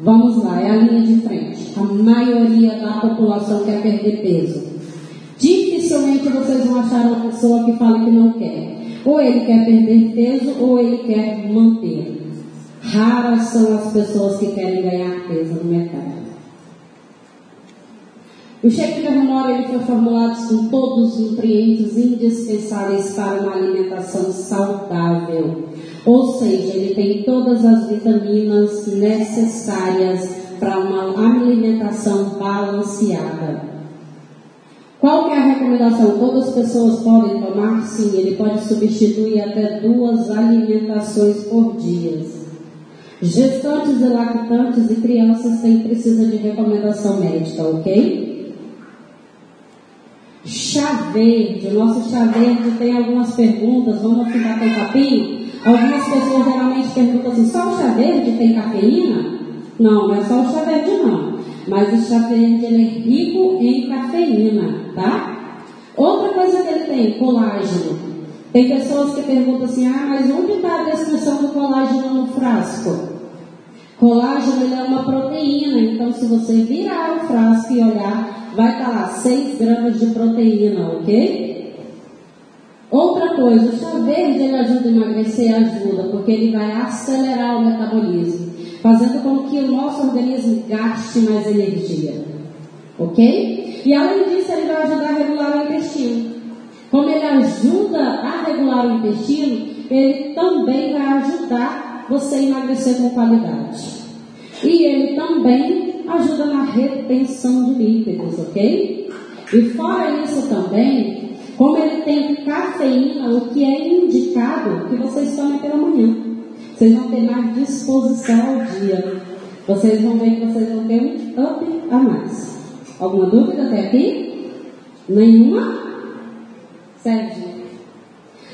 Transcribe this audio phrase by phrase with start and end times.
[0.00, 1.72] Vamos lá, é a linha de frente.
[1.76, 4.62] A maioria da população quer perder peso.
[5.38, 8.76] Dificilmente vocês vão achar uma pessoa que fale que não quer.
[9.04, 12.22] Ou ele quer perder peso ou ele quer manter.
[12.82, 16.26] Raras são as pessoas que querem ganhar peso no mercado.
[18.62, 25.68] O de memória ele foi formulado com todos os nutrientes indispensáveis para uma alimentação saudável.
[26.06, 33.60] Ou seja, ele tem todas as vitaminas necessárias para uma alimentação balanceada.
[35.00, 36.16] Qual é a recomendação?
[36.18, 37.84] Todas as pessoas podem tomar?
[37.84, 42.24] Sim, ele pode substituir até duas alimentações por dia.
[43.20, 48.54] Gestantes e lactantes e crianças têm precisa de recomendação médica, ok?
[50.44, 55.45] Chá verde, nosso chá verde tem algumas perguntas, vamos ficar com o?
[55.66, 59.36] Algumas pessoas geralmente perguntam assim, só o chá verde tem cafeína?
[59.80, 61.40] Não, não é só o chá verde não.
[61.66, 65.58] Mas o chá verde ele é rico em cafeína, tá?
[65.96, 67.98] Outra coisa que ele tem, colágeno.
[68.52, 73.16] Tem pessoas que perguntam assim, ah, mas onde está a descrição do colágeno no frasco?
[73.98, 78.88] Colágeno ele é uma proteína, então se você virar o frasco e olhar, vai estar
[78.88, 81.45] lá 6 gramas de proteína, ok?
[82.96, 87.66] Outra coisa, o chá verde ele ajuda a emagrecer, ajuda, porque ele vai acelerar o
[87.66, 92.24] metabolismo, fazendo com que o nosso organismo gaste mais energia,
[92.98, 93.82] ok?
[93.84, 96.36] E além disso, ele vai ajudar a regular o intestino.
[96.90, 103.10] Como ele ajuda a regular o intestino, ele também vai ajudar você a emagrecer com
[103.10, 104.06] qualidade.
[104.64, 109.10] E ele também ajuda na retenção de líquidos, ok?
[109.52, 111.25] E fora isso também,
[111.56, 116.14] como ele tem cafeína, o que é indicado que vocês tomem pela manhã.
[116.74, 119.22] Vocês vão ter mais disposição ao dia.
[119.66, 122.58] Vocês vão ver que vocês vão ter um up a mais.
[123.00, 124.50] Alguma dúvida até aqui?
[125.08, 125.78] Nenhuma?
[127.02, 127.56] Sérgio?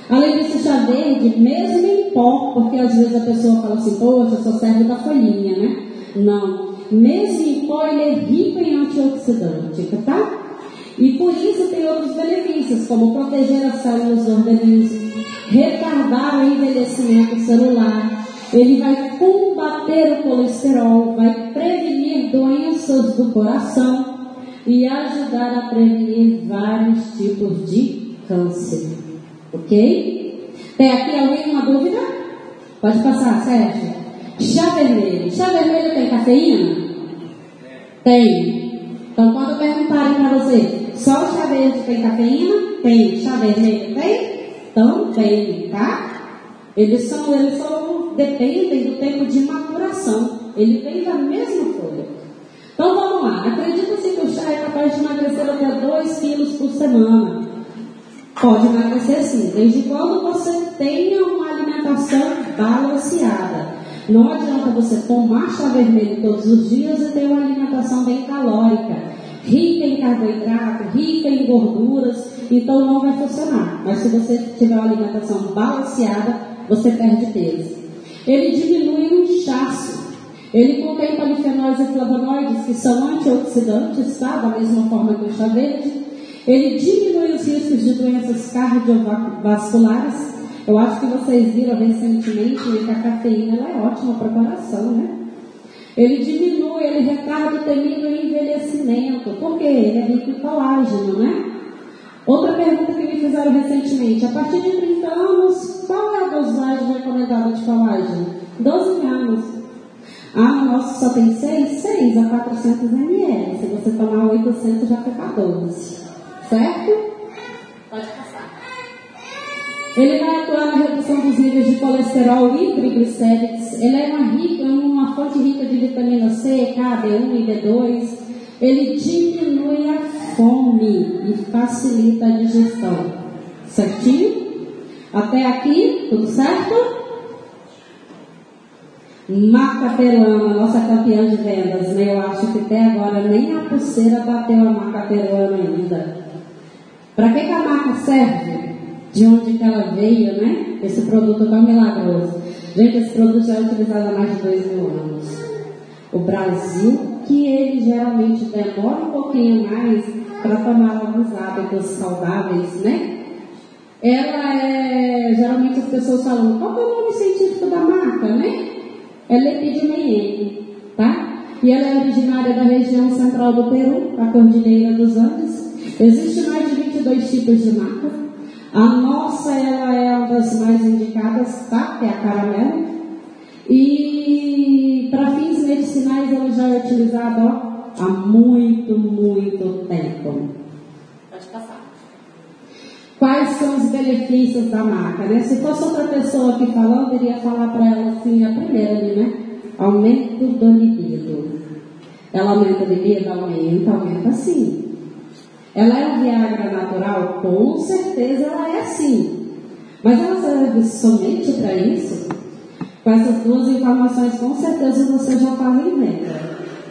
[0.08, 4.36] Além disso, chá verde, mesmo em pó, porque às vezes a pessoa fala assim, poxa,
[4.36, 5.82] só serve da folhinha, né?
[6.16, 6.72] Não.
[6.90, 10.41] Mesmo em pó, ele é rico em antioxidante, tá?
[10.98, 15.12] E por isso tem outros benefícios, como proteger as células do organismo,
[15.48, 24.12] retardar o envelhecimento celular, ele vai combater o colesterol, vai prevenir doenças do coração
[24.66, 28.98] e ajudar a prevenir vários tipos de câncer.
[29.52, 30.52] Ok?
[30.76, 31.98] Tem aqui alguém uma dúvida?
[32.80, 33.94] Pode passar, Sérgio.
[34.40, 35.30] Chá vermelho.
[35.30, 36.76] Chá vermelho tem cafeína?
[38.04, 38.61] Tem.
[39.12, 42.54] Então, quando perguntarem para você, só o chá verde tem cafeína?
[42.82, 43.20] Tem.
[43.20, 44.42] Chá vermelho tem?
[44.70, 46.12] Então, tem, tá?
[46.74, 50.52] Eles são, eles só dependem do tempo de maturação.
[50.56, 52.06] Ele vem da mesma folha.
[52.72, 53.46] Então, vamos lá.
[53.46, 57.42] Acredita-se que o chá é capaz de emagrecer até 2 quilos por semana.
[58.40, 63.74] Pode emagrecer sim, desde quando você tenha uma alimentação balanceada.
[64.08, 67.51] Não adianta você tomar chá vermelho todos os dias e ter uma alimentação
[68.04, 68.96] bem calórica,
[69.44, 73.82] rica em carboidrato, rica em gorduras, então não vai funcionar.
[73.84, 77.76] Mas se você tiver uma alimentação balanceada, você perde peso.
[78.26, 80.02] Ele diminui o inchaço.
[80.54, 84.36] Ele contém polifenóis e flavonoides que são antioxidantes, tá?
[84.36, 85.90] Da mesma forma que o chá verde.
[86.46, 90.32] Ele diminui os riscos de doenças cardiovasculares
[90.66, 95.21] eu acho que vocês viram recentemente que a cafeína é ótima para o coração, né?
[95.96, 99.30] Ele diminui, ele retarda o temido envelhecimento.
[99.38, 99.64] Por quê?
[99.64, 101.52] Ele é rico em colágeno, né?
[102.26, 104.24] Outra pergunta que me fizeram recentemente.
[104.24, 108.26] A partir de 30 anos, qual é a dosagem recomendada de colágeno?
[108.58, 109.44] 12 anos.
[110.34, 111.82] Ah, o nosso só tem 6?
[111.82, 113.58] 6 a 400 ml.
[113.58, 116.02] Se você tomar 800, já fica 12.
[116.48, 117.11] Certo?
[119.94, 123.74] Ele vai atuar na redução dos níveis de colesterol e triglicérides.
[123.78, 128.18] Ele é uma, rica, uma fonte rica de vitamina C, K, B1 e B2.
[128.62, 130.00] Ele diminui a
[130.34, 133.12] fome e facilita a digestão.
[133.66, 134.42] Certinho?
[135.12, 137.02] Até aqui, tudo certo?
[139.28, 142.14] Marca peruana, nossa campeã de vendas, né?
[142.14, 146.16] Eu acho que até agora nem a pulseira bateu a marca peruana ainda.
[147.14, 148.71] Para que, que a marca serve?
[149.12, 150.78] De onde que ela veio, né?
[150.82, 152.40] Esse produto tão milagroso.
[152.74, 155.52] Gente, esse produto já é utilizado há mais de dois mil anos.
[156.12, 160.04] O Brasil, que ele geralmente demora um pouquinho mais
[160.42, 163.18] para tomar alguns hábitos saudáveis, né?
[164.02, 168.70] Ela é, geralmente as pessoas falam, qual é o nome científico da marca, né?
[169.28, 171.44] É Lepidimiene, tá?
[171.62, 176.00] E ela é originária da região central do Peru, a Cordilheira dos Andes.
[176.00, 178.21] Existem mais de 22 tipos de marca.
[178.74, 181.98] A nossa, ela é uma das mais indicadas, tá?
[181.98, 182.86] Que é a caramelo.
[183.68, 190.48] E para fins medicinais, ela já é utilizada ó, há muito, muito tempo.
[191.30, 191.82] Pode passar.
[193.18, 195.24] Quais são os benefícios da marca?
[195.24, 195.40] Né?
[195.40, 199.16] Se fosse outra pessoa aqui falando, eu iria falar para ela assim, a primeira ali,
[199.16, 199.32] né?
[199.76, 201.60] Aumento do libido.
[202.32, 203.30] Ela aumenta a libido?
[203.30, 204.91] Aumenta, aumenta sim.
[205.74, 207.40] Ela é um Viagra natural?
[207.40, 209.48] Com certeza ela é sim.
[210.02, 212.28] Mas ela serve somente para isso?
[213.02, 216.40] Com essas duas informações, com certeza você já estava em venda.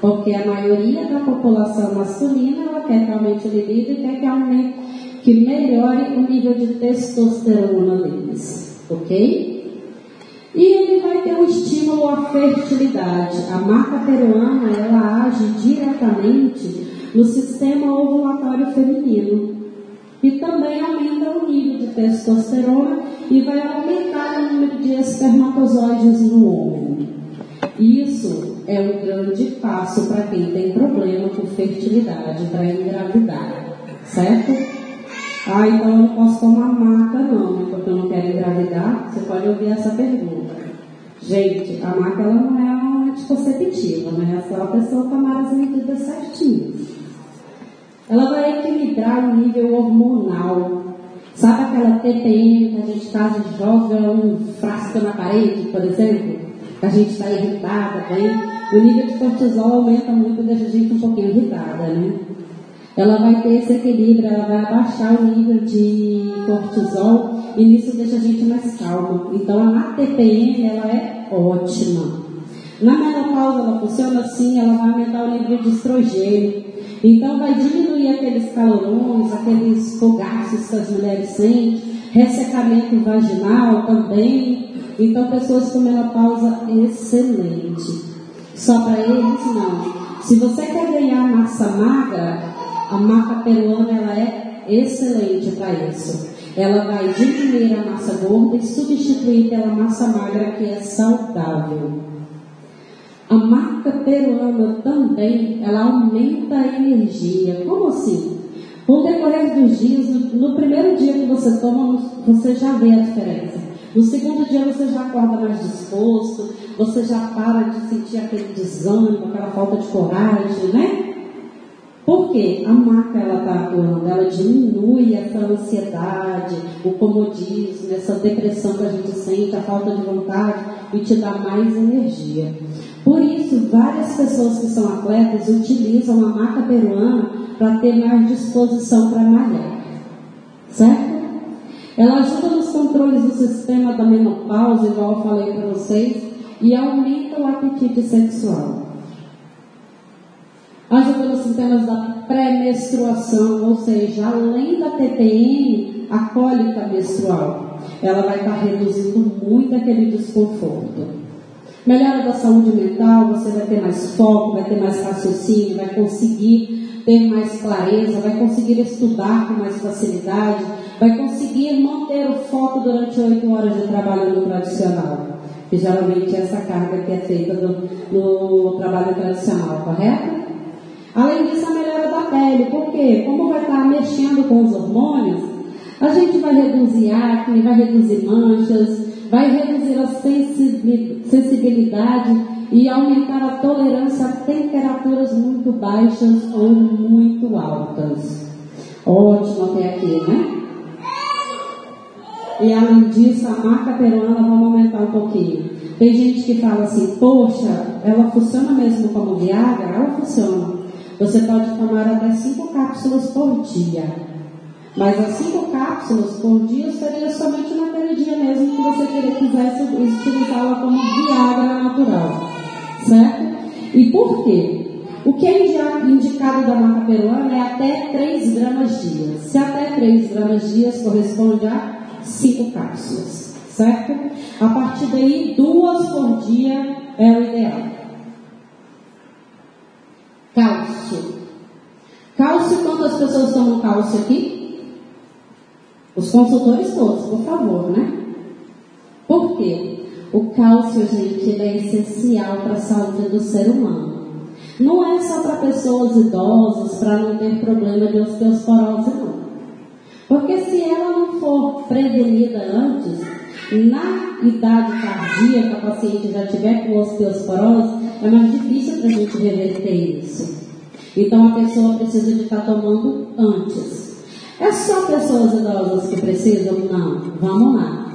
[0.02, 4.26] Porque a maioria da população masculina ela quer que aumente o libido e quer que
[4.26, 4.74] aumente
[5.24, 9.62] que melhore o nível de testosterona deles, ok?
[10.56, 13.38] E ele vai ter um estímulo à fertilidade.
[13.54, 19.62] A marca peruana, ela age diretamente no sistema ovulatório feminino.
[20.24, 23.00] E também aumenta o nível de testosterona
[23.30, 27.10] e vai aumentar o número de espermatozoides no homem.
[27.80, 34.52] Isso é um grande passo para quem tem problema com fertilidade, para engravidar, certo?
[35.48, 39.10] Ah, então eu não posso tomar maca não, né, porque eu não quero engravidar.
[39.12, 40.54] Você pode ouvir essa pergunta.
[41.24, 44.38] Gente, a maca ela não é uma anticonceptiva, né?
[44.38, 47.01] É só a pessoa tomar as medidas certinhas.
[48.12, 50.84] Ela vai equilibrar o nível hormonal.
[51.34, 56.40] Sabe aquela TPM que a gente faz e joga um frasco na parede, por exemplo?
[56.84, 58.30] A gente está irritada, bem?
[58.74, 62.20] O nível de cortisol aumenta muito, deixa a gente um pouquinho irritada, né?
[62.96, 68.18] ela vai ter esse equilíbrio, ela vai abaixar o nível de cortisol e nisso deixa
[68.18, 69.32] a gente mais calmo.
[69.34, 72.22] Então a TPM ela é ótima.
[72.82, 76.64] Na menopausa ela funciona assim, ela vai aumentar o nível de estrogênio.
[77.04, 81.82] Então vai diminuir aqueles calorões, aqueles fogaços que as mulheres sentem,
[82.12, 84.70] ressecamento vaginal também.
[85.00, 88.12] Então pessoas com menopausa excelente.
[88.56, 90.22] Só para eles não.
[90.22, 92.44] Se você quer ganhar massa magra,
[92.92, 96.30] a marca peruana ela é excelente para isso.
[96.56, 102.21] Ela vai diminuir a massa gorda e substituir pela massa magra que é saudável.
[103.32, 107.64] A marca peruana também, ela aumenta a energia.
[107.66, 108.40] Como assim?
[108.86, 111.98] Com o decorrer dos dias, no, primeiro dia que você toma,
[112.28, 113.58] você já vê a diferença.
[113.96, 119.28] No segundo dia você já acorda mais disposto, você já para de sentir aquele desânimo,
[119.28, 121.14] aquela falta de coragem, né?
[122.06, 128.84] Porque a marca ela está atuando, ela diminui essa ansiedade, o comodismo, essa depressão que
[128.84, 132.54] a gente sente, a falta de vontade e te dá mais energia.
[133.04, 139.10] Por isso, várias pessoas que são atletas utilizam a marca peruana para ter mais disposição
[139.10, 139.82] para malhar.
[140.70, 141.12] Certo?
[141.98, 146.24] Ela ajuda nos controles do sistema da menopausa, igual eu falei para vocês,
[146.62, 148.82] e aumenta o apetite sexual
[150.98, 157.80] ajuda nos sintomas da pré-menstruação, ou seja, além da TPM, a cólica menstrual.
[158.04, 161.21] Ela vai estar reduzindo muito aquele desconforto.
[161.86, 167.02] Melhora da saúde mental, você vai ter mais foco, vai ter mais raciocínio, vai conseguir
[167.04, 170.64] ter mais clareza, vai conseguir estudar com mais facilidade,
[171.00, 175.28] vai conseguir manter o foco durante oito horas de trabalho no tradicional.
[175.72, 180.42] Que geralmente é essa carga que é feita no, no trabalho tradicional, correto?
[181.16, 182.66] Além disso, a melhora da pele.
[182.66, 183.24] Por quê?
[183.26, 185.42] Como vai estar mexendo com os hormônios,
[186.02, 192.42] a gente vai reduzir acne, vai reduzir manchas, vai reduzir a sensibilidade
[192.72, 198.50] e aumentar a tolerância a temperaturas muito baixas ou muito altas.
[199.06, 200.58] Ótimo até aqui, né?
[202.62, 205.70] E além disso, a marca peruana vamos aumentar um pouquinho.
[206.00, 209.86] Tem gente que fala assim, poxa, ela funciona mesmo como Viagra?
[209.86, 210.82] Ela funciona.
[211.20, 214.32] Você pode tomar até cinco cápsulas por dia.
[214.96, 219.08] Mas as cinco cápsulas por dia seria somente naquele dia mesmo que você
[219.40, 222.50] quisesse utilizá-la como Viagra natural.
[223.06, 223.98] Certo?
[223.98, 224.82] E por quê?
[225.24, 229.38] O que é indicado da marca peruana é até 3 gramas dia.
[229.38, 233.56] Se até 3 gramas dia corresponde a 5 cápsulas.
[233.70, 234.14] Certo?
[234.60, 237.92] A partir daí, duas por dia é o ideal.
[240.54, 241.36] Cálcio.
[242.38, 244.61] Cálcio, quantas pessoas tomam cálcio aqui?
[246.16, 248.12] Os consultores todos, por favor, né?
[249.28, 250.00] Por quê?
[250.34, 254.12] O cálcio, gente, ele é essencial para a saúde do ser humano.
[254.80, 259.42] Não é só para pessoas idosas, para não ter problema de osteoporose, não.
[260.28, 263.20] Porque se ela não for prevenida antes,
[263.72, 269.38] na idade cardíaca, a paciente já tiver com osteoporose, é mais difícil para a gente
[269.38, 270.62] reverter isso.
[271.16, 274.01] Então a pessoa precisa de estar tomando antes.
[274.62, 276.78] É só pessoas idosas que precisam?
[276.92, 277.20] Não.
[277.42, 278.06] Vamos lá.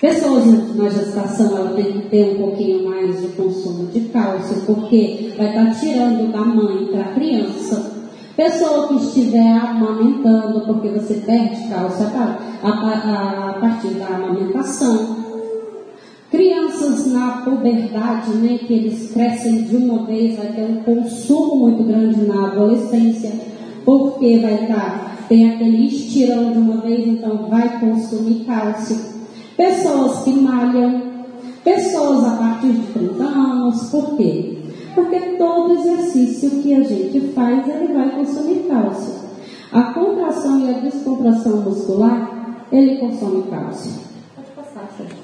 [0.00, 5.34] Pessoas na gestação, ela tem que ter um pouquinho mais de consumo de cálcio, porque
[5.36, 7.92] vai estar tirando da mãe para a criança.
[8.34, 15.16] Pessoa que estiver amamentando, porque você perde cálcio a, partir da amamentação.
[16.30, 21.84] Crianças na puberdade, né, que eles crescem de uma vez, vai ter um consumo muito
[21.84, 23.30] grande na adolescência,
[23.84, 28.98] porque vai estar tem aquele estirão de uma vez, então vai consumir cálcio.
[29.56, 31.02] Pessoas que malham,
[31.62, 34.58] pessoas a partir de 30 anos, por quê?
[34.92, 39.14] Porque todo exercício que a gente faz, ele vai consumir cálcio.
[39.70, 43.92] A contração e a descontração muscular, ele consome cálcio.
[44.34, 45.16] Pode passar, Sérgio.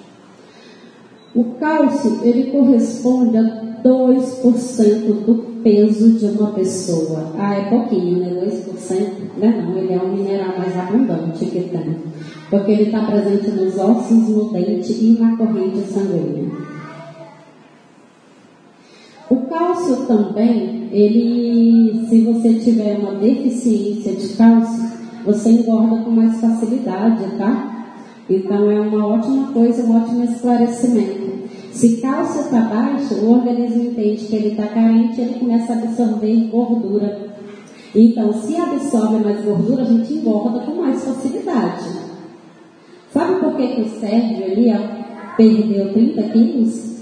[1.35, 7.33] O cálcio, ele corresponde a 2% do peso de uma pessoa.
[7.39, 8.31] Ah, é pouquinho, né?
[8.45, 9.39] 2%?
[9.39, 9.65] Né?
[9.65, 11.97] Não, ele é um mineral mais abundante que tem.
[12.51, 16.51] Porque ele está presente nos ossos, no dente e na corrente sanguínea.
[19.29, 24.85] O cálcio também, ele, se você tiver uma deficiência de cálcio,
[25.25, 27.87] você engorda com mais facilidade, tá?
[28.31, 31.26] Então é uma ótima coisa, um ótimo esclarecimento.
[31.77, 36.49] Se cálcio está baixo, o organismo entende que ele está carente, ele começa a absorver
[36.51, 37.37] gordura.
[37.95, 41.85] Então, se absorve mais gordura, a gente engorda com mais facilidade.
[43.13, 46.97] Sabe por que, que o Sérgio ali ó, perdeu 30 quilos?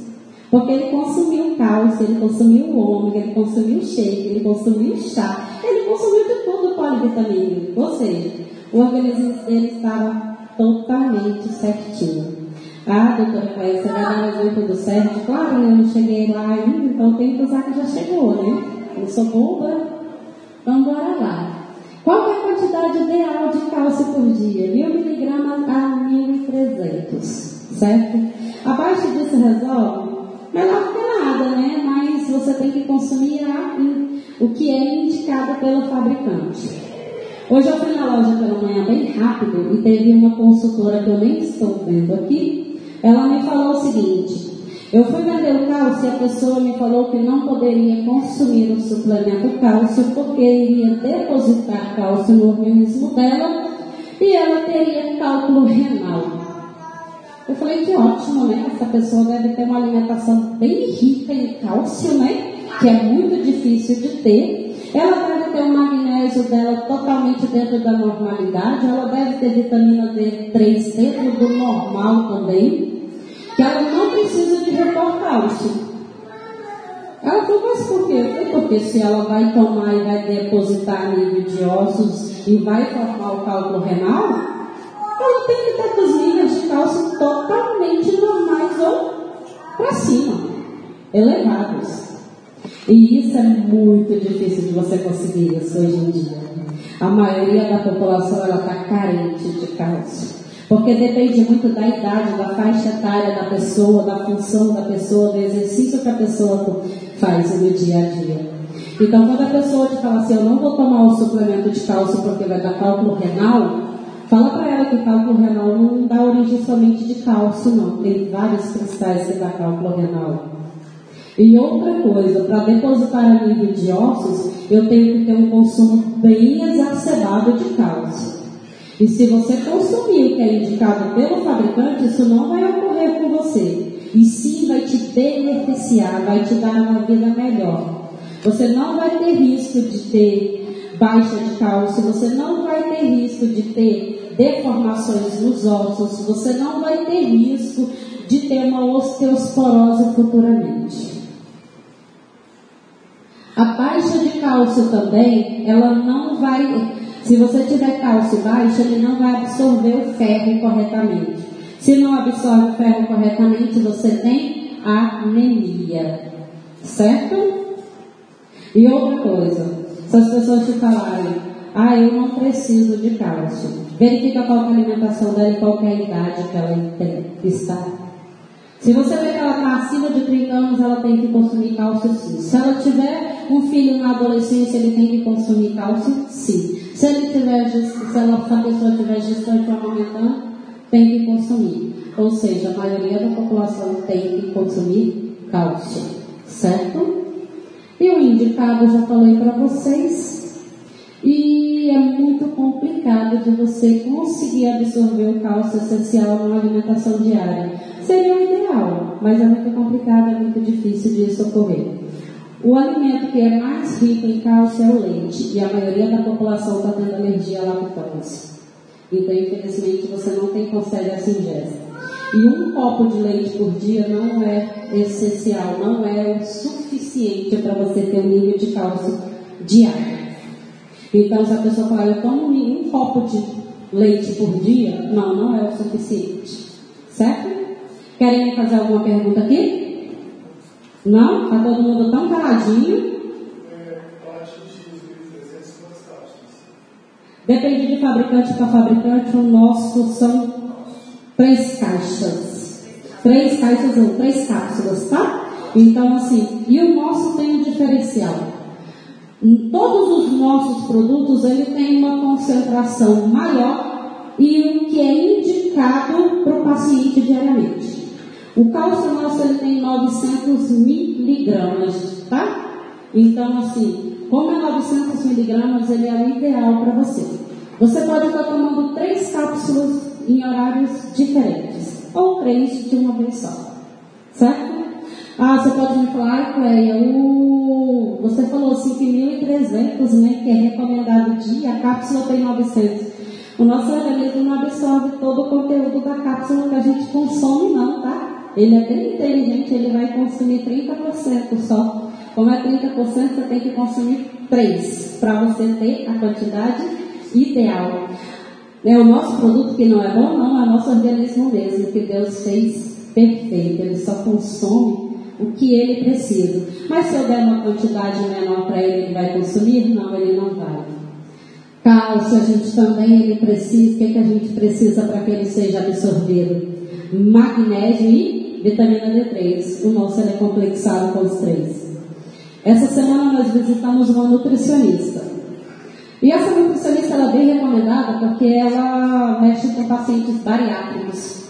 [0.51, 6.25] Porque ele consumiu cálcio, ele consumiu ômega, ele consumiu shake, ele consumiu chá, ele consumiu
[6.25, 7.81] de tudo polivitamínico.
[7.81, 8.33] Ou seja,
[8.73, 12.44] o organismo dele estava totalmente certinho.
[12.87, 15.25] Ah, doutora Cléia, você vai dar um exemplo do certo?
[15.25, 15.73] Claro, né?
[15.73, 18.63] eu não cheguei lá ainda, então tem que usar que já chegou, né?
[18.99, 19.81] Eu sou boba,
[20.61, 21.65] então bora lá.
[22.05, 24.71] Qual é a quantidade ideal de cálcio por dia?
[24.71, 28.19] 1000 miligramas a 1300, certo?
[28.67, 30.15] Abaixo disso resolve?
[30.53, 31.83] Melhor que nada, né?
[31.87, 33.79] Mas você tem que consumir a,
[34.41, 36.69] o que é indicado pelo fabricante.
[37.49, 41.19] Hoje eu fui na loja pela manhã bem rápido e teve uma consultora que eu
[41.19, 42.64] nem estou vendo aqui,
[43.05, 44.51] ela me falou o seguinte:
[44.91, 48.81] eu fui vender o cálcio e a pessoa me falou que não poderia consumir o
[48.81, 53.67] suplemento cálcio porque iria depositar cálcio no organismo dela
[54.19, 56.23] e ela teria cálculo renal.
[57.47, 58.71] Eu falei que ótimo, né?
[58.73, 62.55] Essa pessoa deve ter uma alimentação bem rica em cálcio, né?
[62.81, 64.91] Que é muito difícil de ter.
[64.95, 68.87] Ela deve ter o magnésio dela totalmente dentro da normalidade.
[68.87, 72.94] Ela deve ter vitamina D3 dentro do normal também
[73.63, 75.95] ela não precisa de repor cálcio.
[77.23, 78.49] Ela falou, mas por quê?
[78.53, 83.45] Porque se ela vai tomar e vai depositar nível de ossos e vai formar o
[83.45, 84.25] cálculo renal,
[85.21, 89.15] ela tem que ter com os níveis de cálcio totalmente normais ou
[89.77, 90.35] para cima,
[91.13, 92.05] elevados.
[92.87, 96.45] E isso é muito difícil de você conseguir isso hoje em dia.
[97.01, 100.44] A maioria da população ela está carente de cálcio.
[100.75, 105.39] Porque depende muito da idade, da faixa etária da pessoa, da função da pessoa, do
[105.39, 106.83] exercício que a pessoa
[107.17, 108.51] faz no dia a dia.
[109.01, 112.23] Então, quando a pessoa te fala assim, eu não vou tomar o suplemento de cálcio
[112.23, 113.83] porque vai dar cálculo renal,
[114.29, 117.99] fala para ela que cálculo renal não dá origem somente de cálcio, não.
[117.99, 120.45] Tem vários cristais que dá cálculo renal.
[121.39, 126.03] E outra coisa, para depositar a nível de ossos, eu tenho que ter um consumo
[126.17, 128.44] bem exacerbado de cálcio.
[129.05, 133.29] E se você consumir o que é indicado pelo fabricante, isso não vai ocorrer com
[133.37, 134.01] você.
[134.15, 138.09] E sim vai te beneficiar, vai te dar uma vida melhor.
[138.43, 143.47] Você não vai ter risco de ter baixa de cálcio, você não vai ter risco
[143.47, 147.91] de ter deformações nos ossos, você não vai ter risco
[148.27, 151.13] de ter uma osteosporose futuramente.
[153.55, 159.19] A baixa de cálcio também, ela não vai, se você tiver cálcio baixo, ele não
[159.19, 161.43] vai absorver o ferro corretamente.
[161.81, 166.33] Se não absorve o ferro corretamente, você tem anemia.
[166.83, 167.65] Certo?
[168.75, 171.37] E outra coisa, se as pessoas te falarem,
[171.75, 175.89] ah, eu não preciso de cálcio, verifica qual é a alimentação dela e qual é
[175.89, 178.04] a idade que ela está.
[178.85, 182.13] Se você vê que ela está acima de 30 anos, ela tem que consumir cálcio
[182.13, 182.39] sim.
[182.39, 186.79] Se ela tiver um filho na adolescência, ele tem que consumir cálcio sim.
[186.95, 190.43] Se ele tiver, se, ela, se a pessoa tiver gestante amamentando,
[190.91, 191.95] tem que consumir.
[192.19, 196.03] Ou seja, a maioria da população tem que consumir cálcio.
[196.47, 197.25] Certo?
[197.99, 200.34] E o indicado já falei para vocês.
[201.91, 207.73] É muito complicado de você conseguir absorver o cálcio essencial numa alimentação diária.
[208.03, 211.87] Seria o ideal, mas é muito complicado, é muito difícil disso ocorrer.
[212.63, 216.23] O alimento que é mais rico em cálcio é o leite, e a maioria da
[216.23, 218.55] população está tendo alergia à lactose.
[219.13, 221.85] Então, infelizmente, você não tem consegue essa ingesta.
[222.33, 227.75] E um copo de leite por dia não é essencial, não é o suficiente para
[227.75, 229.19] você ter um nível de cálcio
[229.67, 230.24] diário.
[231.15, 233.41] Então, se a pessoa falar, eu tomo um copo de
[233.93, 236.73] leite por dia, não, não é o suficiente.
[237.09, 237.55] Certo?
[238.19, 240.11] Querem fazer alguma pergunta aqui?
[241.07, 241.45] Não?
[241.45, 243.15] Está todo mundo tão caladinho?
[247.47, 250.55] Depende de fabricante para fabricante, o nosso são
[251.37, 252.85] três caixas.
[253.23, 255.51] Três caixas ou três cápsulas, tá?
[255.77, 258.54] Então, assim, e o nosso tem um diferencial.
[259.45, 266.43] Em todos os nossos produtos, ele tem uma concentração maior e o que é indicado
[266.43, 268.09] para o paciente diariamente.
[268.57, 272.89] O cálcio nosso, ele tem 900 miligramas, tá?
[273.13, 277.39] Então, assim, como é 900 miligramas, ele é o ideal para você.
[277.79, 283.75] Você pode estar tomando três cápsulas em horários diferentes, ou três de uma vez só.
[284.33, 284.74] Certo?
[285.39, 288.19] Ah, você pode me falar, Cleia, o...
[288.23, 293.07] você falou 5.300, né, que é recomendado dia, a cápsula tem 900.
[293.59, 298.01] O nosso organismo não absorve todo o conteúdo da cápsula que a gente consome, não,
[298.01, 298.53] tá?
[298.57, 302.11] Ele é bem inteligente, ele vai consumir 30% só.
[302.35, 306.85] Como é 30%, você tem que consumir 3 para você ter a quantidade
[307.35, 308.09] ideal.
[308.85, 312.01] É o nosso produto que não é bom, não, é o nosso organismo mesmo, que
[312.01, 313.83] Deus fez perfeito.
[313.83, 316.67] Ele só consome o que ele precisa.
[316.89, 319.95] Mas se eu der uma quantidade menor para ele, ele vai consumir?
[319.95, 320.85] Não, ele não vai.
[321.83, 325.45] Cálcio, a gente também ele precisa, o que, que a gente precisa para que ele
[325.45, 326.75] seja absorvido?
[327.13, 329.85] Magnésio e vitamina D3.
[329.85, 331.85] O nosso é complexado com os três.
[332.65, 335.23] Essa semana nós visitamos uma nutricionista.
[336.23, 341.44] E essa nutricionista ela é bem recomendada porque ela mexe com pacientes bariátricos.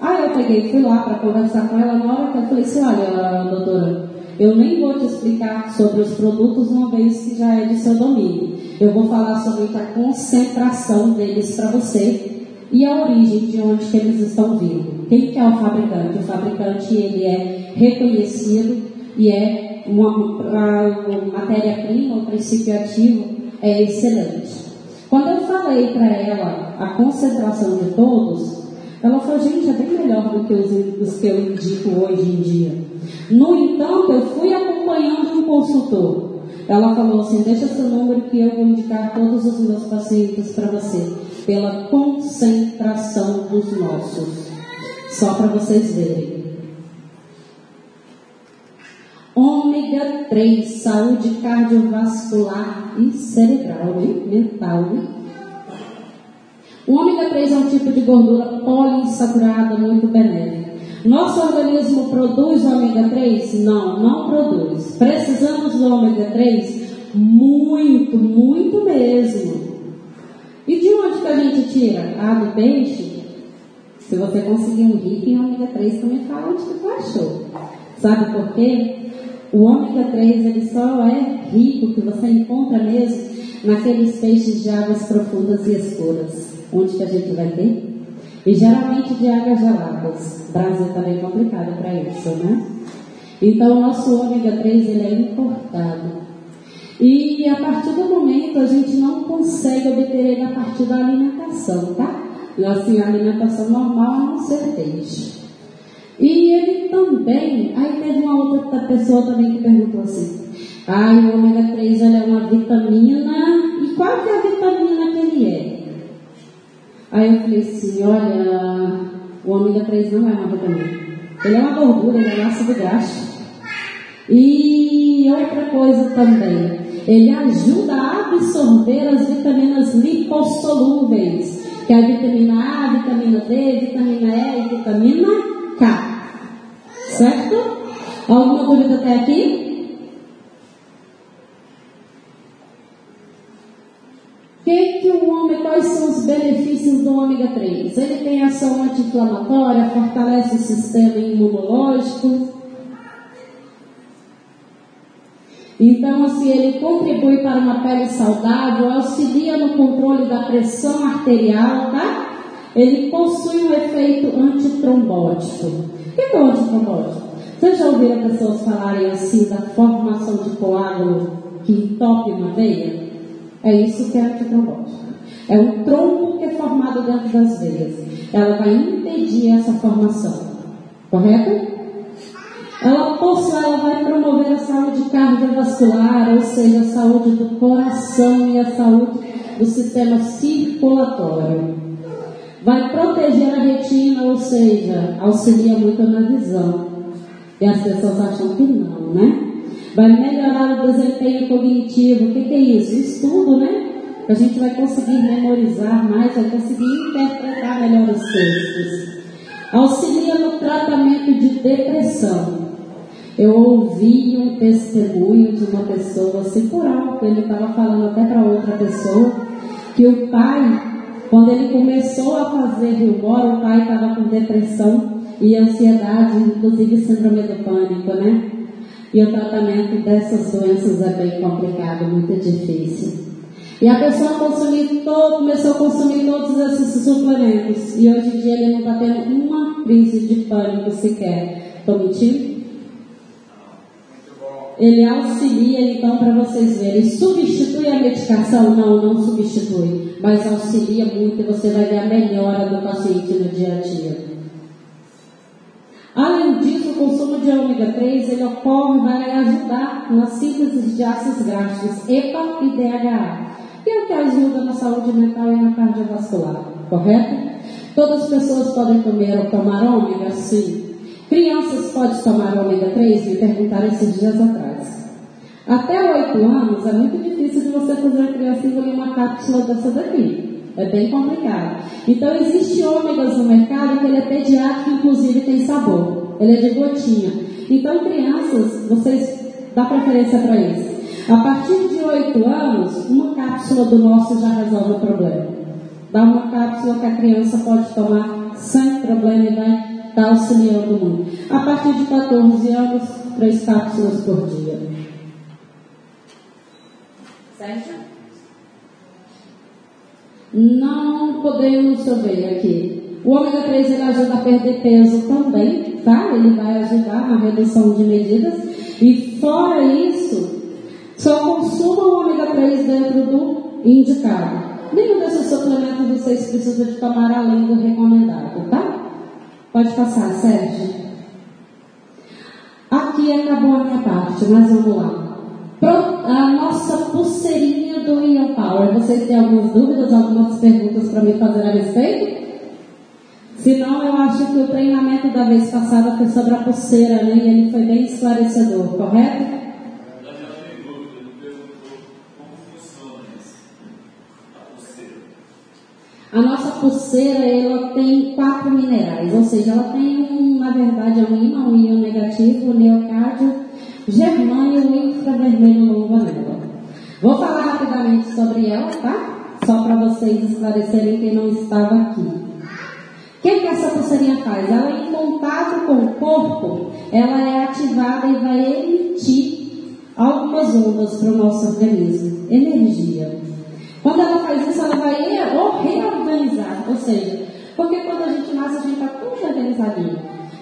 [0.00, 2.84] Aí eu peguei, fui lá para conversar com ela, na hora que eu falei assim,
[2.84, 7.66] olha, doutora, eu nem vou te explicar sobre os produtos uma vez que já é
[7.66, 8.56] de seu domínio.
[8.78, 14.20] Eu vou falar sobre a concentração deles para você e a origem de onde eles
[14.20, 15.06] estão vindo.
[15.08, 16.18] Quem que é o fabricante?
[16.18, 18.82] O fabricante ele é reconhecido
[19.16, 23.24] e é uma, uma matéria-prima, um princípio ativo
[23.62, 24.66] é excelente.
[25.08, 28.65] Quando eu falei para ela a concentração de todos,
[29.06, 32.42] ela falou, gente, é bem melhor do que os, os que eu indico hoje em
[32.42, 32.72] dia.
[33.30, 36.40] No entanto, eu fui acompanhando um consultor.
[36.68, 40.66] Ela falou assim, deixa seu número que eu vou indicar todos os meus pacientes para
[40.72, 41.12] você,
[41.46, 44.48] pela concentração dos nossos.
[45.10, 46.36] Só para vocês verem.
[49.34, 54.84] Ômega 3, saúde cardiovascular e cerebral e mental.
[56.86, 60.76] O ômega 3 é um tipo de gordura poliinsaturada muito benéfica.
[61.04, 63.64] Nosso organismo produz ômega 3?
[63.64, 64.94] Não, não produz.
[64.96, 66.86] Precisamos do ômega 3?
[67.12, 69.66] Muito, muito mesmo.
[70.68, 72.14] E de onde que a gente tira?
[72.20, 73.24] Ah, do peixe?
[73.98, 77.46] Se você conseguir um rico em ômega 3, também fala onde tu achou.
[77.98, 78.96] Sabe por quê?
[79.52, 85.02] O ômega 3 ele só é rico, que você encontra mesmo naqueles peixes de águas
[85.04, 86.54] profundas e escuras.
[86.72, 87.96] Onde que a gente vai ter?
[88.46, 90.50] E geralmente de águas geladas.
[90.52, 92.66] Brasil está bem complicado para isso, né?
[93.42, 96.26] Então o nosso ômega 3 ele é importado.
[96.98, 101.94] E a partir do momento a gente não consegue obter ele a partir da alimentação,
[101.94, 102.22] tá?
[102.66, 105.36] Assim, a alimentação normal a não ser peixe.
[106.18, 110.40] E ele também, aí teve uma outra pessoa também que perguntou assim,
[110.88, 113.34] ah, o ômega 3 é uma vitamina,
[113.82, 115.76] e qual que é a vitamina que ele é?
[117.10, 119.00] Aí eu falei assim, olha,
[119.44, 121.06] o ômega 3 não é uma vitamina.
[121.44, 123.36] Ele é uma gordura, ele é um ácido graxo.
[124.28, 132.62] E outra coisa também, ele ajuda a absorver as vitaminas lipossolúveis, que é a vitamina
[132.62, 135.28] A, vitamina D, vitamina E e vitamina
[135.78, 136.16] K.
[137.08, 137.56] Certo?
[138.28, 139.65] Alguma dúvida até aqui?
[144.66, 147.96] Que que o ômega, quais são os benefícios do ômega 3?
[147.96, 152.56] Ele tem ação anti-inflamatória, fortalece o sistema imunológico,
[155.78, 162.26] Então, assim, ele contribui para uma pele saudável, auxilia no controle da pressão arterial, tá?
[162.74, 165.66] Ele possui um efeito antitrombótico.
[165.66, 167.22] O que é o antitrombótico?
[167.60, 173.05] Vocês já ouviram pessoas falarem assim da formação de coágulo que entope uma veia?
[173.66, 175.06] É isso que é antitrombótico.
[175.48, 177.94] É um trombo que é formado dentro das veias.
[178.32, 180.40] Ela vai impedir essa formação.
[181.10, 181.66] Correto?
[182.80, 188.60] Ela, possui, ela vai promover a saúde cardiovascular, ou seja, a saúde do coração e
[188.60, 189.18] a saúde
[189.58, 191.74] do sistema circulatório.
[192.62, 196.86] Vai proteger a retina, ou seja, auxilia muito na visão.
[197.60, 199.45] E as pessoas acham que não, né?
[199.96, 202.26] Vai melhorar o desempenho cognitivo.
[202.26, 202.94] O que, que é isso?
[202.96, 203.92] Estudo, né?
[204.28, 209.24] A gente vai conseguir memorizar mais, vai conseguir interpretar melhor os textos.
[209.72, 212.66] Auxilia no tratamento de depressão.
[213.38, 218.42] Eu ouvi um testemunho de uma pessoa, assim por alto, ele estava falando até para
[218.42, 219.32] outra pessoa,
[219.94, 220.82] que o pai,
[221.30, 227.42] quando ele começou a fazer Rio o pai estava com depressão e ansiedade, inclusive síndrome
[227.42, 228.55] do pânico, né?
[229.14, 233.26] E o tratamento dessas doenças é bem complicado, muito difícil.
[233.80, 234.30] E a pessoa
[235.04, 237.96] todo, começou a consumir todos esses suplementos.
[237.96, 241.76] E hoje em dia ele não está tendo uma crise de pânico sequer.
[241.80, 242.56] Estou mentindo?
[244.78, 247.02] ele auxilia então para vocês verem.
[247.02, 248.74] Substitui a medicação?
[248.74, 253.48] Não, não substitui, mas auxilia muito e você vai ver a melhora do paciente no
[253.48, 254.35] dia a dia.
[256.16, 261.46] Além disso, o consumo de ômega 3 ele ocorre, vai ajudar na síntese de ácidos
[261.46, 263.46] graxos EPA e DHA,
[263.84, 267.36] que é o que ajuda na saúde mental e na cardiovascular, correto?
[267.94, 270.30] Todas as pessoas podem comer ou tomar ômega?
[270.30, 270.94] Sim.
[271.28, 273.26] Crianças podem tomar ômega 3?
[273.26, 275.06] Me perguntaram esses dias atrás.
[275.66, 279.90] Até 8 anos é muito difícil de você fazer a criança engolir uma cápsula dessa
[279.90, 280.55] daqui.
[280.76, 281.84] É bem complicado.
[282.06, 286.36] Então existe ômegas no mercado que ele é pediátrico, inclusive tem sabor.
[286.38, 287.32] Ele é de gotinha.
[287.68, 290.96] Então crianças, vocês dá preferência para isso.
[291.32, 295.46] A partir de 8 anos, uma cápsula do nosso já resolve o problema.
[296.12, 301.52] Dá uma cápsula que a criança pode tomar sem problema e vai está auxiliando muito.
[301.52, 303.02] A partir de 14 anos,
[303.36, 304.80] três cápsulas por dia.
[307.58, 308.05] Certo?
[310.56, 313.20] Não podemos ver aqui.
[313.22, 316.30] O ômega 3 ele ajuda a perder peso também, tá?
[316.32, 318.54] Ele vai ajudar na redução de medidas.
[319.02, 320.62] E fora isso,
[321.18, 324.76] só consuma o ômega 3 dentro do indicado.
[324.94, 329.10] Nenhum desses suplementos vocês precisam de tomar além do recomendado, tá?
[329.74, 330.94] Pode passar, Sérgio.
[332.90, 335.26] Aqui acabou a minha parte, mas vamos lá.
[335.80, 338.94] Pro, a nossa pulseirinha do Ian Power.
[338.94, 342.46] Vocês têm algumas dúvidas, algumas perguntas para me fazer a respeito?
[343.56, 347.34] Se não, eu acho que o treinamento da vez passada foi sobre a pulseira, né?
[347.36, 349.56] E ele foi bem esclarecedor, correto?
[356.32, 361.34] A nossa pulseira ela tem quatro minerais, ou seja, ela tem, um, na verdade, um
[361.34, 363.54] ímã, um ímã negativo, o neocárdio,
[364.06, 366.65] germânio e infravermelho longo nela.
[367.20, 369.56] Vou falar rapidamente sobre ela, tá?
[369.64, 372.20] Só para vocês esclarecerem quem não estava aqui.
[372.20, 374.70] O que, que essa pulseirinha faz?
[374.70, 381.28] Ela, em contato com o corpo, ela é ativada e vai emitir algumas ondas para
[381.28, 383.40] o nosso organismo, energia.
[384.02, 388.80] Quando ela faz isso, ela vai reorganizar, ou seja, porque quando a gente nasce, a
[388.80, 390.18] gente está tudo organizadinho.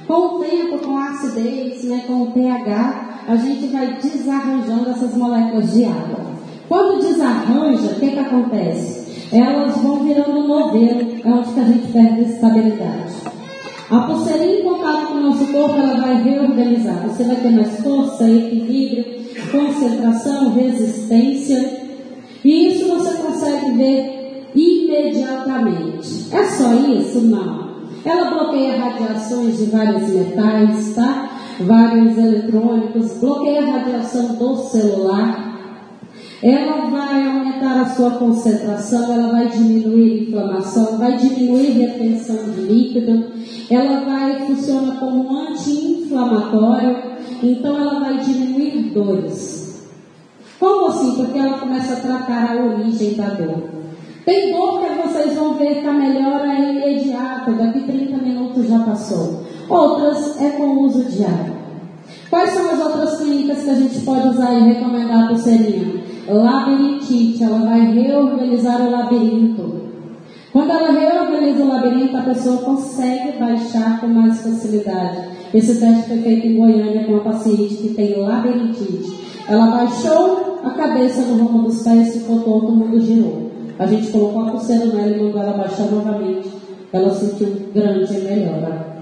[0.06, 5.16] Com o tempo, com a acidez, né, com o pH, a gente vai desarranjando essas
[5.16, 6.33] moléculas de água.
[6.68, 9.04] Quando desarranja, o que, que acontece?
[9.32, 13.12] Elas vão virando um novelo, é onde que a gente perde estabilidade.
[13.90, 17.06] A pulseirinha em contato com o nosso corpo, ela vai reorganizar.
[17.06, 19.04] Você vai ter mais força, equilíbrio,
[19.50, 21.82] concentração, resistência.
[22.44, 26.28] E isso você consegue ver imediatamente.
[26.32, 27.20] É só isso?
[27.20, 27.74] Não.
[28.04, 31.30] Ela bloqueia radiações de vários metais, tá?
[31.60, 35.53] Vários eletrônicos, bloqueia a radiação do celular.
[36.44, 42.50] Ela vai aumentar a sua concentração, ela vai diminuir a inflamação, vai diminuir a retenção
[42.50, 43.32] de líquido,
[43.70, 46.98] ela vai funcionar como anti-inflamatório,
[47.42, 49.88] então ela vai diminuir dores.
[50.60, 51.14] Como assim?
[51.16, 53.62] Porque ela começa a tratar a origem da dor.
[54.26, 58.80] Tem dor que vocês vão ver que a melhora é imediata, daqui 30 minutos já
[58.80, 59.44] passou.
[59.66, 61.54] Outras é com uso diário.
[62.28, 66.04] Quais são as outras clínicas que a gente pode usar e recomendar a pulseirinha?
[66.28, 69.84] Labirintite, ela vai reorganizar o labirinto.
[70.52, 75.28] Quando ela reorganiza o labirinto, a pessoa consegue baixar com mais facilidade.
[75.52, 79.24] Esse teste foi feito em Goiânia com uma paciente que tem labirintite.
[79.48, 83.50] Ela baixou a cabeça no rumo dos pés, ficou todo mundo girou.
[83.78, 86.48] A gente colocou a pulseira nela e mandou ela baixar novamente.
[86.92, 88.93] Ela sentiu grande melhora.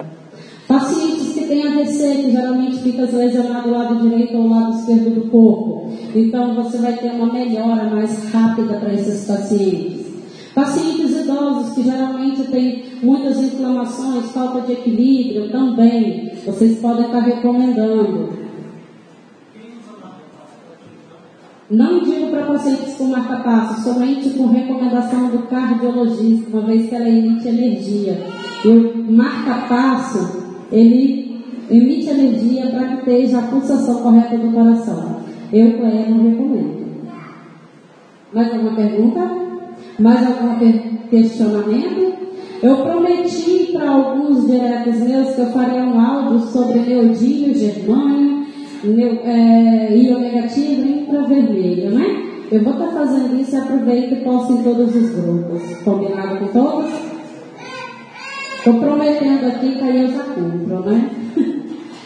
[0.69, 5.31] Pacientes que têm AVC, que geralmente fica lesionado do lado direito ou lado esquerdo do
[5.31, 5.93] corpo.
[6.15, 10.03] Então você vai ter uma melhora mais rápida para esses pacientes.
[10.55, 18.43] Pacientes idosos que geralmente têm muitas inflamações, falta de equilíbrio também, vocês podem estar recomendando.
[21.71, 27.09] Não digo para pacientes com marca-passo, somente com recomendação do cardiologista, uma vez que ela
[27.09, 28.27] emite energia.
[28.67, 30.42] O marca-passo,
[30.73, 35.21] ele emite energia para que esteja a pulsação correta do coração.
[35.53, 36.83] Eu, Cleia, não recomendo.
[38.33, 39.31] Mais alguma pergunta?
[39.99, 40.59] Mais algum
[41.11, 42.13] questionamento?
[42.63, 48.47] Eu prometi para alguns diretos meus que eu faria um áudio sobre neodímio, germânio,
[48.85, 52.23] meu, é, IO negativo e infravermelho, né?
[52.51, 55.63] Eu vou estar tá fazendo isso e aproveito e posto em todos os grupos.
[55.85, 56.91] Combinado com todos?
[58.59, 61.11] Estou prometendo aqui aí eu já cumpro, né?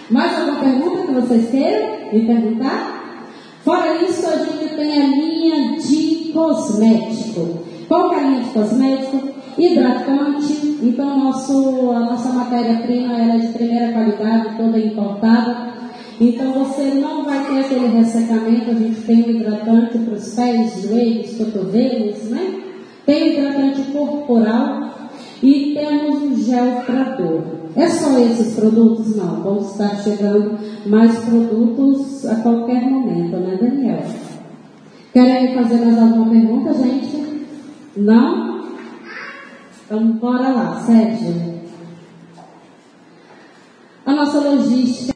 [0.08, 3.26] Mais alguma pergunta que vocês queiram me perguntar?
[3.64, 7.64] Fora isso, a gente tem a linha de cosmético.
[7.88, 9.28] Qual é a linha de cosmético?
[9.58, 10.78] Hidratante.
[10.82, 15.74] Então, nosso, a nossa matéria-prima é de primeira qualidade, toda importada.
[16.20, 20.82] Então você não vai ter aquele ressecamento, a gente tem um hidratante para os pés,
[20.82, 22.62] joelhos, cotovelos, né?
[23.04, 24.95] Tem hidratante corporal
[25.42, 27.42] e temos um gel para dor.
[27.76, 29.16] É só esses produtos?
[29.16, 34.02] Não, vão estar chegando mais produtos a qualquer momento, né, Daniel?
[35.12, 37.46] Querem fazer mais alguma pergunta, gente?
[37.96, 38.66] Não?
[39.84, 41.60] Então, bora lá, Sérgio.
[44.04, 45.15] A nossa logística.